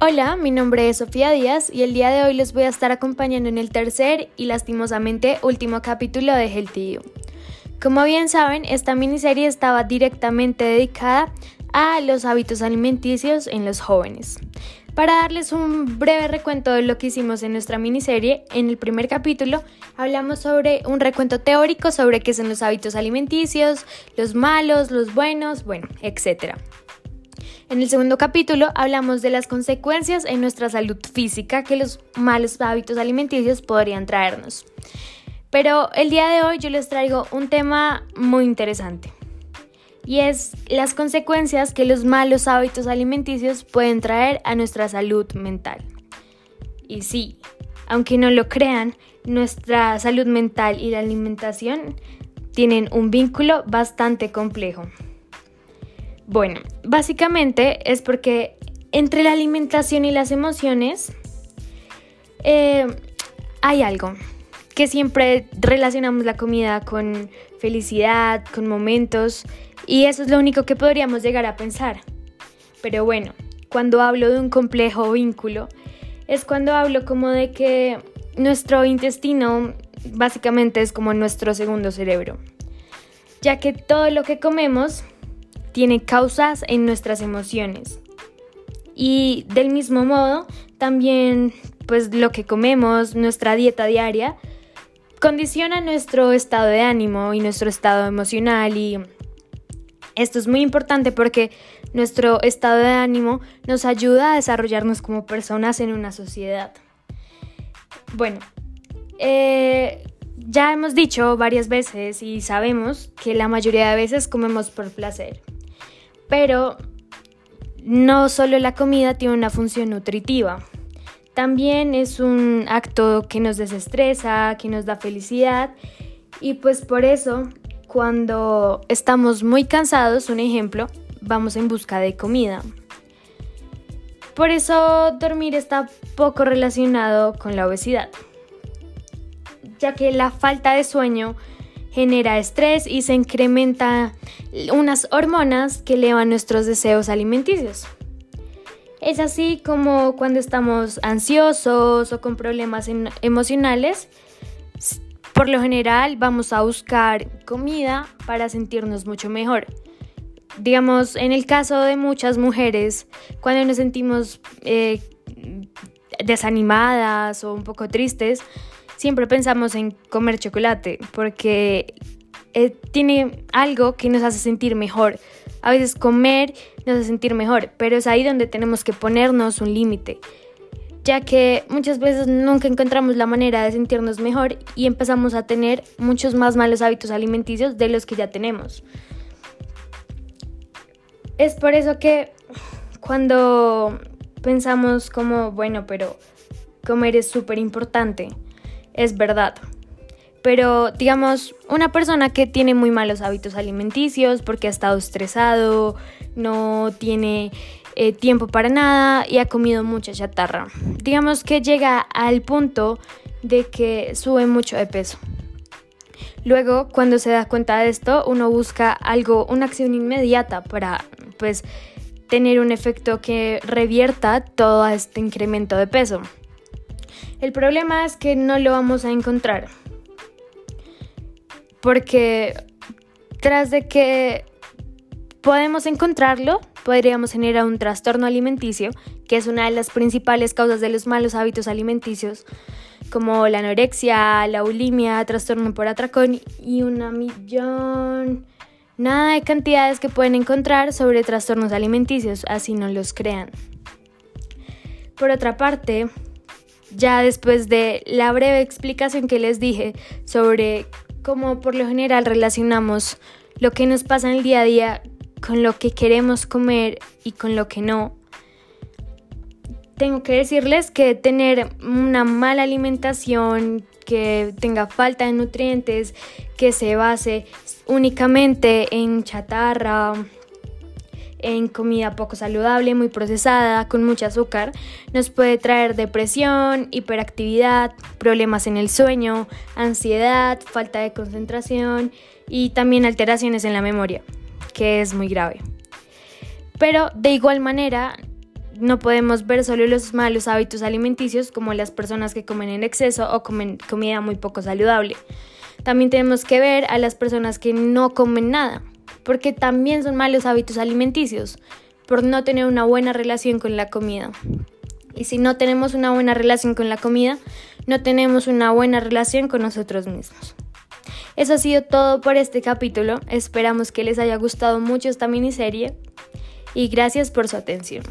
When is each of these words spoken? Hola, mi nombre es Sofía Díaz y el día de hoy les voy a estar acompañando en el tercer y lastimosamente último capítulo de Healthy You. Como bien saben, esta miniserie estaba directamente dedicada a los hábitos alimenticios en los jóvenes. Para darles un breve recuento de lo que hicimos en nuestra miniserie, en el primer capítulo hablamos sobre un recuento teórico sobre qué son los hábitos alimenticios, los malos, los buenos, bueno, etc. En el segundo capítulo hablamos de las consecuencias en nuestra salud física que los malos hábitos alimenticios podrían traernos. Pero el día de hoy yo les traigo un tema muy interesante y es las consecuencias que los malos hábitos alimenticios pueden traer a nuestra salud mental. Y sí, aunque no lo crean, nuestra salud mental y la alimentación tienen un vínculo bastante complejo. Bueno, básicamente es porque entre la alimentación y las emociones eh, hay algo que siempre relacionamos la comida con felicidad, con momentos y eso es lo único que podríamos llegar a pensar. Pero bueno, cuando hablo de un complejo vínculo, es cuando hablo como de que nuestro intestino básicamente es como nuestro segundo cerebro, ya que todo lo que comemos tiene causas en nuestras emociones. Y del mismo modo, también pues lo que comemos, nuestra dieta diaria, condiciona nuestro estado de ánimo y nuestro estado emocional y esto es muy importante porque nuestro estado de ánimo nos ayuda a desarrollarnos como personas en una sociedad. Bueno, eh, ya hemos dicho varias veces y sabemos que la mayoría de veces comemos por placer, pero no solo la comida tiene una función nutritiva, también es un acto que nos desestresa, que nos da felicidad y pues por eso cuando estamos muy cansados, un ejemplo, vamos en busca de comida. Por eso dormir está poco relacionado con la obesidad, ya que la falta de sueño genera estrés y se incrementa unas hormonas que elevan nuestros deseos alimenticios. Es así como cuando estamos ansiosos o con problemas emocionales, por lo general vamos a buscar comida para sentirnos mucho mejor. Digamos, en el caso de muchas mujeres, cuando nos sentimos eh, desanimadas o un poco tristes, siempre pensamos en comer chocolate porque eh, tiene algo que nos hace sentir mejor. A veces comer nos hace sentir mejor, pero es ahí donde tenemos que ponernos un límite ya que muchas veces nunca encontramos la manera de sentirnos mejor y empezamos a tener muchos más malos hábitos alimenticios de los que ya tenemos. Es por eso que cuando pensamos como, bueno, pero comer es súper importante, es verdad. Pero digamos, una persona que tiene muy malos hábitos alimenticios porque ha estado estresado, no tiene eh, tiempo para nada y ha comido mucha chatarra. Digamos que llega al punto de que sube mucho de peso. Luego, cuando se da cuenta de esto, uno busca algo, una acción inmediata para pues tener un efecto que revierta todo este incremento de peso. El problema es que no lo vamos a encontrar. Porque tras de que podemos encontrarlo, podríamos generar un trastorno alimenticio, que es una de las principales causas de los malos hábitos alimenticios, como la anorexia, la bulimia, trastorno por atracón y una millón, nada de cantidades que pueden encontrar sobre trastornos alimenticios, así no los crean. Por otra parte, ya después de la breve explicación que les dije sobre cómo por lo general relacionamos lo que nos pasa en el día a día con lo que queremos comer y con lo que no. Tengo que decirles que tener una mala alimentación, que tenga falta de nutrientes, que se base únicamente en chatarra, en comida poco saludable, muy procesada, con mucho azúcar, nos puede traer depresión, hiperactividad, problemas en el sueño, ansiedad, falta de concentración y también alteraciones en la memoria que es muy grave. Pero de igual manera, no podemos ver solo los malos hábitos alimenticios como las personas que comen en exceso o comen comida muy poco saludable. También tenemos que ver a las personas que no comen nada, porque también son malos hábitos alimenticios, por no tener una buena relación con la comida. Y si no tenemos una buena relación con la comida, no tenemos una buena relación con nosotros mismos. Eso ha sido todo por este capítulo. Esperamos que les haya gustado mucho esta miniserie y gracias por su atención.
Hola, 0.00 0.36
mi 0.36 0.52
nombre 0.52 0.88
es 0.88 0.98
Sofía 0.98 1.32
Díaz 1.32 1.70
y 1.74 1.82
el 1.82 1.92
día 1.92 2.10
de 2.10 2.22
hoy 2.22 2.32
les 2.32 2.52
voy 2.52 2.62
a 2.62 2.68
estar 2.68 2.92
acompañando 2.92 3.48
en 3.48 3.58
el 3.58 3.70
tercer 3.70 4.28
y 4.36 4.44
lastimosamente 4.44 5.40
último 5.42 5.82
capítulo 5.82 6.32
de 6.34 6.46
Healthy 6.46 6.92
You. 6.92 7.00
Como 7.82 8.04
bien 8.04 8.28
saben, 8.28 8.64
esta 8.64 8.94
miniserie 8.94 9.48
estaba 9.48 9.82
directamente 9.82 10.62
dedicada 10.62 11.32
a 11.72 12.00
los 12.00 12.24
hábitos 12.24 12.62
alimenticios 12.62 13.48
en 13.48 13.64
los 13.64 13.80
jóvenes. 13.80 14.38
Para 14.94 15.16
darles 15.16 15.50
un 15.50 15.98
breve 15.98 16.28
recuento 16.28 16.72
de 16.72 16.82
lo 16.82 16.96
que 16.96 17.08
hicimos 17.08 17.42
en 17.42 17.50
nuestra 17.50 17.78
miniserie, 17.78 18.44
en 18.54 18.68
el 18.68 18.76
primer 18.76 19.08
capítulo 19.08 19.64
hablamos 19.96 20.38
sobre 20.38 20.80
un 20.86 21.00
recuento 21.00 21.40
teórico 21.40 21.90
sobre 21.90 22.20
qué 22.20 22.34
son 22.34 22.48
los 22.48 22.62
hábitos 22.62 22.94
alimenticios, 22.94 23.84
los 24.16 24.36
malos, 24.36 24.92
los 24.92 25.12
buenos, 25.12 25.64
bueno, 25.64 25.88
etc. 26.02 26.54
En 27.70 27.82
el 27.82 27.90
segundo 27.90 28.16
capítulo 28.16 28.68
hablamos 28.74 29.20
de 29.20 29.28
las 29.28 29.46
consecuencias 29.46 30.24
en 30.24 30.40
nuestra 30.40 30.70
salud 30.70 30.96
física 31.12 31.64
que 31.64 31.76
los 31.76 32.00
malos 32.16 32.58
hábitos 32.62 32.96
alimenticios 32.96 33.60
podrían 33.60 34.06
traernos. 34.06 34.64
Pero 35.50 35.92
el 35.92 36.08
día 36.08 36.28
de 36.28 36.42
hoy 36.42 36.58
yo 36.58 36.70
les 36.70 36.88
traigo 36.88 37.26
un 37.30 37.48
tema 37.48 38.06
muy 38.16 38.46
interesante 38.46 39.12
y 40.06 40.20
es 40.20 40.52
las 40.68 40.94
consecuencias 40.94 41.74
que 41.74 41.84
los 41.84 42.06
malos 42.06 42.48
hábitos 42.48 42.86
alimenticios 42.86 43.64
pueden 43.64 44.00
traer 44.00 44.40
a 44.44 44.54
nuestra 44.54 44.88
salud 44.88 45.30
mental. 45.34 45.84
Y 46.88 47.02
sí, 47.02 47.38
aunque 47.86 48.16
no 48.16 48.30
lo 48.30 48.48
crean, 48.48 48.96
nuestra 49.24 49.98
salud 49.98 50.24
mental 50.24 50.80
y 50.80 50.90
la 50.90 51.00
alimentación 51.00 51.96
tienen 52.52 52.88
un 52.92 53.10
vínculo 53.10 53.62
bastante 53.66 54.32
complejo. 54.32 54.84
Bueno, 56.28 56.60
básicamente 56.84 57.90
es 57.90 58.02
porque 58.02 58.58
entre 58.92 59.22
la 59.22 59.32
alimentación 59.32 60.04
y 60.04 60.10
las 60.10 60.30
emociones 60.30 61.10
eh, 62.44 62.86
hay 63.62 63.80
algo 63.80 64.12
que 64.74 64.88
siempre 64.88 65.46
relacionamos 65.58 66.26
la 66.26 66.36
comida 66.36 66.82
con 66.82 67.30
felicidad, 67.58 68.44
con 68.54 68.68
momentos 68.68 69.44
y 69.86 70.04
eso 70.04 70.22
es 70.22 70.28
lo 70.28 70.38
único 70.38 70.66
que 70.66 70.76
podríamos 70.76 71.22
llegar 71.22 71.46
a 71.46 71.56
pensar. 71.56 72.00
Pero 72.82 73.06
bueno, 73.06 73.32
cuando 73.70 74.02
hablo 74.02 74.30
de 74.30 74.38
un 74.38 74.50
complejo 74.50 75.10
vínculo, 75.10 75.70
es 76.26 76.44
cuando 76.44 76.74
hablo 76.74 77.06
como 77.06 77.30
de 77.30 77.52
que 77.52 78.00
nuestro 78.36 78.84
intestino 78.84 79.72
básicamente 80.12 80.82
es 80.82 80.92
como 80.92 81.14
nuestro 81.14 81.54
segundo 81.54 81.90
cerebro, 81.90 82.36
ya 83.40 83.58
que 83.60 83.72
todo 83.72 84.10
lo 84.10 84.24
que 84.24 84.38
comemos 84.38 85.04
tiene 85.72 86.04
causas 86.04 86.64
en 86.68 86.86
nuestras 86.86 87.20
emociones. 87.20 88.00
Y 88.94 89.46
del 89.48 89.70
mismo 89.70 90.04
modo, 90.04 90.46
también 90.78 91.52
pues 91.86 92.14
lo 92.14 92.30
que 92.30 92.44
comemos, 92.44 93.14
nuestra 93.14 93.56
dieta 93.56 93.86
diaria, 93.86 94.36
condiciona 95.20 95.80
nuestro 95.80 96.32
estado 96.32 96.66
de 96.66 96.80
ánimo 96.80 97.34
y 97.34 97.40
nuestro 97.40 97.68
estado 97.68 98.06
emocional 98.06 98.76
y 98.76 98.98
esto 100.14 100.38
es 100.38 100.48
muy 100.48 100.60
importante 100.60 101.12
porque 101.12 101.50
nuestro 101.92 102.42
estado 102.42 102.78
de 102.78 102.88
ánimo 102.88 103.40
nos 103.66 103.84
ayuda 103.84 104.32
a 104.32 104.36
desarrollarnos 104.36 105.00
como 105.00 105.26
personas 105.26 105.80
en 105.80 105.92
una 105.92 106.10
sociedad. 106.12 106.72
Bueno, 108.14 108.40
eh, 109.18 110.04
ya 110.36 110.72
hemos 110.72 110.94
dicho 110.94 111.36
varias 111.36 111.68
veces 111.68 112.22
y 112.22 112.40
sabemos 112.40 113.12
que 113.22 113.34
la 113.34 113.48
mayoría 113.48 113.90
de 113.90 113.96
veces 113.96 114.28
comemos 114.28 114.70
por 114.70 114.90
placer, 114.90 115.40
pero 116.28 116.76
no 117.82 118.28
solo 118.28 118.58
la 118.58 118.74
comida 118.74 119.14
tiene 119.14 119.34
una 119.34 119.50
función 119.50 119.90
nutritiva, 119.90 120.58
también 121.38 121.94
es 121.94 122.18
un 122.18 122.64
acto 122.68 123.26
que 123.28 123.38
nos 123.38 123.56
desestresa, 123.56 124.56
que 124.58 124.68
nos 124.68 124.86
da 124.86 124.96
felicidad 124.96 125.70
y 126.40 126.54
pues 126.54 126.84
por 126.84 127.04
eso 127.04 127.44
cuando 127.86 128.80
estamos 128.88 129.44
muy 129.44 129.64
cansados, 129.64 130.30
un 130.30 130.40
ejemplo, 130.40 130.88
vamos 131.20 131.54
en 131.54 131.68
busca 131.68 132.00
de 132.00 132.16
comida. 132.16 132.62
Por 134.34 134.50
eso 134.50 135.12
dormir 135.12 135.54
está 135.54 135.88
poco 136.16 136.44
relacionado 136.44 137.34
con 137.34 137.54
la 137.54 137.66
obesidad, 137.66 138.08
ya 139.78 139.94
que 139.94 140.10
la 140.10 140.32
falta 140.32 140.74
de 140.74 140.82
sueño 140.82 141.36
genera 141.98 142.38
estrés 142.38 142.86
y 142.86 143.02
se 143.02 143.12
incrementa 143.12 144.12
unas 144.72 145.08
hormonas 145.10 145.82
que 145.82 145.94
elevan 145.94 146.28
nuestros 146.28 146.64
deseos 146.64 147.08
alimenticios. 147.08 147.88
Es 149.00 149.18
así 149.18 149.60
como 149.64 150.14
cuando 150.14 150.38
estamos 150.38 151.00
ansiosos 151.02 152.12
o 152.12 152.20
con 152.20 152.36
problemas 152.36 152.88
emocionales, 153.20 154.08
por 155.32 155.48
lo 155.48 155.60
general 155.60 156.16
vamos 156.16 156.52
a 156.52 156.62
buscar 156.62 157.44
comida 157.44 158.06
para 158.26 158.48
sentirnos 158.48 159.04
mucho 159.04 159.28
mejor. 159.28 159.66
Digamos, 160.56 161.16
en 161.16 161.32
el 161.32 161.46
caso 161.46 161.80
de 161.80 161.96
muchas 161.96 162.38
mujeres, 162.38 163.08
cuando 163.40 163.64
nos 163.64 163.76
sentimos 163.76 164.40
eh, 164.62 165.00
desanimadas 166.24 167.42
o 167.42 167.54
un 167.54 167.64
poco 167.64 167.88
tristes, 167.88 168.40
siempre 168.98 169.26
pensamos 169.26 169.74
en 169.74 169.92
comer 170.10 170.38
chocolate 170.38 170.98
porque 171.12 171.94
eh, 172.52 172.76
tiene 172.92 173.44
algo 173.54 173.96
que 173.96 174.10
nos 174.10 174.22
hace 174.22 174.38
sentir 174.38 174.74
mejor. 174.74 175.18
A 175.62 175.70
veces 175.70 175.94
comer 175.94 176.52
nos 176.84 176.98
hace 176.98 177.06
sentir 177.06 177.34
mejor, 177.34 177.70
pero 177.78 177.96
es 177.96 178.06
ahí 178.06 178.22
donde 178.22 178.46
tenemos 178.46 178.84
que 178.84 178.92
ponernos 178.92 179.62
un 179.62 179.72
límite 179.72 180.20
ya 181.08 181.22
que 181.22 181.64
muchas 181.70 181.98
veces 182.00 182.26
nunca 182.26 182.68
encontramos 182.68 183.16
la 183.16 183.24
manera 183.24 183.64
de 183.64 183.72
sentirnos 183.72 184.20
mejor 184.20 184.58
y 184.74 184.84
empezamos 184.84 185.32
a 185.32 185.46
tener 185.46 185.82
muchos 185.96 186.34
más 186.34 186.54
malos 186.54 186.82
hábitos 186.82 187.10
alimenticios 187.10 187.78
de 187.78 187.88
los 187.88 188.04
que 188.04 188.14
ya 188.14 188.30
tenemos. 188.30 188.84
Es 191.38 191.54
por 191.54 191.72
eso 191.72 191.98
que 191.98 192.32
cuando 193.00 193.98
pensamos 194.42 195.08
como, 195.08 195.50
bueno, 195.50 195.86
pero 195.86 196.18
comer 196.86 197.16
es 197.16 197.30
súper 197.30 197.58
importante, 197.58 198.28
es 198.98 199.16
verdad. 199.16 199.54
Pero 200.42 200.90
digamos, 200.90 201.54
una 201.68 201.90
persona 201.92 202.30
que 202.30 202.46
tiene 202.46 202.74
muy 202.74 202.90
malos 202.90 203.22
hábitos 203.22 203.54
alimenticios 203.54 204.42
porque 204.42 204.66
ha 204.66 204.70
estado 204.70 204.98
estresado, 204.98 205.96
no 206.36 206.92
tiene 206.98 207.50
eh, 207.96 208.12
tiempo 208.12 208.46
para 208.46 208.68
nada 208.68 209.24
y 209.28 209.38
ha 209.38 209.46
comido 209.46 209.82
mucha 209.84 210.12
chatarra. 210.12 210.68
Digamos 211.02 211.44
que 211.44 211.62
llega 211.62 212.00
al 212.00 212.42
punto 212.42 212.98
de 213.42 213.66
que 213.66 214.14
sube 214.14 214.46
mucho 214.46 214.76
de 214.76 214.86
peso. 214.86 215.18
Luego, 216.44 216.88
cuando 216.88 217.18
se 217.18 217.30
da 217.30 217.46
cuenta 217.46 217.78
de 217.78 217.88
esto, 217.88 218.24
uno 218.26 218.50
busca 218.50 218.92
algo, 218.92 219.46
una 219.46 219.66
acción 219.66 219.94
inmediata 219.94 220.62
para 220.62 221.04
pues 221.36 221.62
tener 222.28 222.60
un 222.60 222.72
efecto 222.72 223.20
que 223.20 223.60
revierta 223.64 224.44
todo 224.44 224.86
este 224.86 225.20
incremento 225.20 225.76
de 225.76 225.86
peso. 225.86 226.22
El 227.40 227.52
problema 227.52 228.04
es 228.04 228.16
que 228.16 228.36
no 228.36 228.58
lo 228.58 228.72
vamos 228.72 229.04
a 229.04 229.10
encontrar. 229.10 229.68
Porque 231.80 232.54
tras 233.40 233.70
de 233.70 233.86
que 233.86 234.44
podemos 235.40 235.86
encontrarlo, 235.86 236.60
podríamos 236.84 237.32
generar 237.32 237.64
un 237.64 237.78
trastorno 237.78 238.26
alimenticio, 238.26 238.90
que 239.28 239.36
es 239.36 239.46
una 239.46 239.66
de 239.66 239.70
las 239.70 239.90
principales 239.90 240.54
causas 240.54 240.80
de 240.80 240.88
los 240.88 241.06
malos 241.06 241.34
hábitos 241.34 241.68
alimenticios, 241.68 242.44
como 243.10 243.48
la 243.48 243.60
anorexia, 243.60 244.46
la 244.46 244.62
bulimia, 244.62 245.24
trastorno 245.24 245.72
por 245.74 245.86
atracón 245.86 246.40
y 246.62 246.82
una 246.82 247.10
millón, 247.10 248.46
nada 248.96 249.34
de 249.34 249.42
cantidades 249.42 250.00
que 250.00 250.08
pueden 250.08 250.34
encontrar 250.34 250.92
sobre 250.92 251.22
trastornos 251.22 251.72
alimenticios, 251.72 252.44
así 252.48 252.74
no 252.74 252.88
los 252.88 253.14
crean. 253.14 253.50
Por 255.16 255.30
otra 255.30 255.56
parte, 255.56 256.08
ya 256.96 257.22
después 257.22 257.68
de 257.68 258.02
la 258.06 258.32
breve 258.32 258.60
explicación 258.60 259.28
que 259.28 259.38
les 259.38 259.60
dije 259.60 259.94
sobre 260.24 260.86
cómo 261.22 261.60
por 261.60 261.74
lo 261.74 261.86
general 261.86 262.24
relacionamos 262.24 263.18
lo 263.58 263.72
que 263.72 263.86
nos 263.86 264.04
pasa 264.04 264.30
en 264.30 264.38
el 264.38 264.42
día 264.42 264.60
a 264.60 264.64
día 264.64 265.02
con 265.40 265.62
lo 265.62 265.78
que 265.78 265.90
queremos 265.90 266.46
comer 266.46 266.98
y 267.24 267.32
con 267.32 267.56
lo 267.56 267.68
que 267.68 267.80
no. 267.80 268.16
Tengo 269.96 270.22
que 270.22 270.34
decirles 270.34 270.90
que 270.90 271.14
tener 271.16 271.70
una 271.82 272.22
mala 272.24 272.62
alimentación, 272.62 273.84
que 274.06 274.54
tenga 274.60 274.86
falta 274.86 275.26
de 275.26 275.32
nutrientes, 275.32 276.14
que 276.56 276.70
se 276.72 276.94
base 276.94 277.46
únicamente 277.86 278.86
en 278.94 279.24
chatarra, 279.24 280.12
en 281.38 281.68
comida 281.68 282.16
poco 282.16 282.36
saludable, 282.36 282.94
muy 282.94 283.08
procesada, 283.08 283.88
con 283.88 284.04
mucho 284.04 284.26
azúcar, 284.26 284.72
nos 285.12 285.30
puede 285.30 285.58
traer 285.58 285.94
depresión, 285.94 286.88
hiperactividad, 286.90 287.92
problemas 288.18 288.66
en 288.66 288.76
el 288.76 288.88
sueño, 288.88 289.48
ansiedad, 289.76 290.58
falta 290.60 291.00
de 291.00 291.12
concentración 291.12 292.12
y 292.48 292.70
también 292.70 293.04
alteraciones 293.04 293.64
en 293.64 293.72
la 293.72 293.82
memoria 293.82 294.22
que 294.78 295.00
es 295.00 295.12
muy 295.12 295.26
grave. 295.26 295.60
Pero 296.78 297.10
de 297.14 297.30
igual 297.30 297.58
manera, 297.58 298.16
no 298.78 299.00
podemos 299.00 299.44
ver 299.44 299.64
solo 299.64 299.86
los 299.88 300.14
malos 300.14 300.46
hábitos 300.46 300.82
alimenticios 300.82 301.50
como 301.50 301.74
las 301.74 301.90
personas 301.90 302.32
que 302.32 302.44
comen 302.44 302.68
en 302.68 302.84
exceso 302.84 303.34
o 303.34 303.42
comen 303.42 303.78
comida 303.90 304.20
muy 304.20 304.36
poco 304.36 304.62
saludable. 304.62 305.16
También 305.82 306.10
tenemos 306.10 306.44
que 306.44 306.60
ver 306.60 306.84
a 306.88 306.98
las 306.98 307.16
personas 307.16 307.58
que 307.58 307.72
no 307.72 308.14
comen 308.14 308.50
nada, 308.50 308.82
porque 309.28 309.52
también 309.52 310.02
son 310.02 310.16
malos 310.16 310.46
hábitos 310.46 310.78
alimenticios, 310.78 311.58
por 312.06 312.24
no 312.24 312.44
tener 312.44 312.64
una 312.64 312.84
buena 312.84 313.12
relación 313.12 313.58
con 313.58 313.76
la 313.76 313.90
comida. 313.90 314.30
Y 315.14 315.24
si 315.24 315.36
no 315.36 315.58
tenemos 315.58 315.92
una 315.92 316.12
buena 316.12 316.32
relación 316.32 316.74
con 316.74 316.88
la 316.88 316.96
comida, 316.96 317.36
no 317.86 318.02
tenemos 318.02 318.46
una 318.46 318.70
buena 318.70 319.00
relación 319.00 319.46
con 319.46 319.60
nosotros 319.60 320.06
mismos. 320.06 320.54
Eso 321.36 321.52
ha 321.52 321.58
sido 321.58 321.82
todo 321.82 322.22
por 322.22 322.38
este 322.38 322.62
capítulo. 322.62 323.20
Esperamos 323.28 323.92
que 323.92 324.02
les 324.02 324.18
haya 324.18 324.36
gustado 324.36 324.80
mucho 324.80 325.10
esta 325.10 325.28
miniserie 325.28 325.92
y 326.72 326.88
gracias 326.88 327.30
por 327.30 327.48
su 327.48 327.58
atención. 327.58 328.04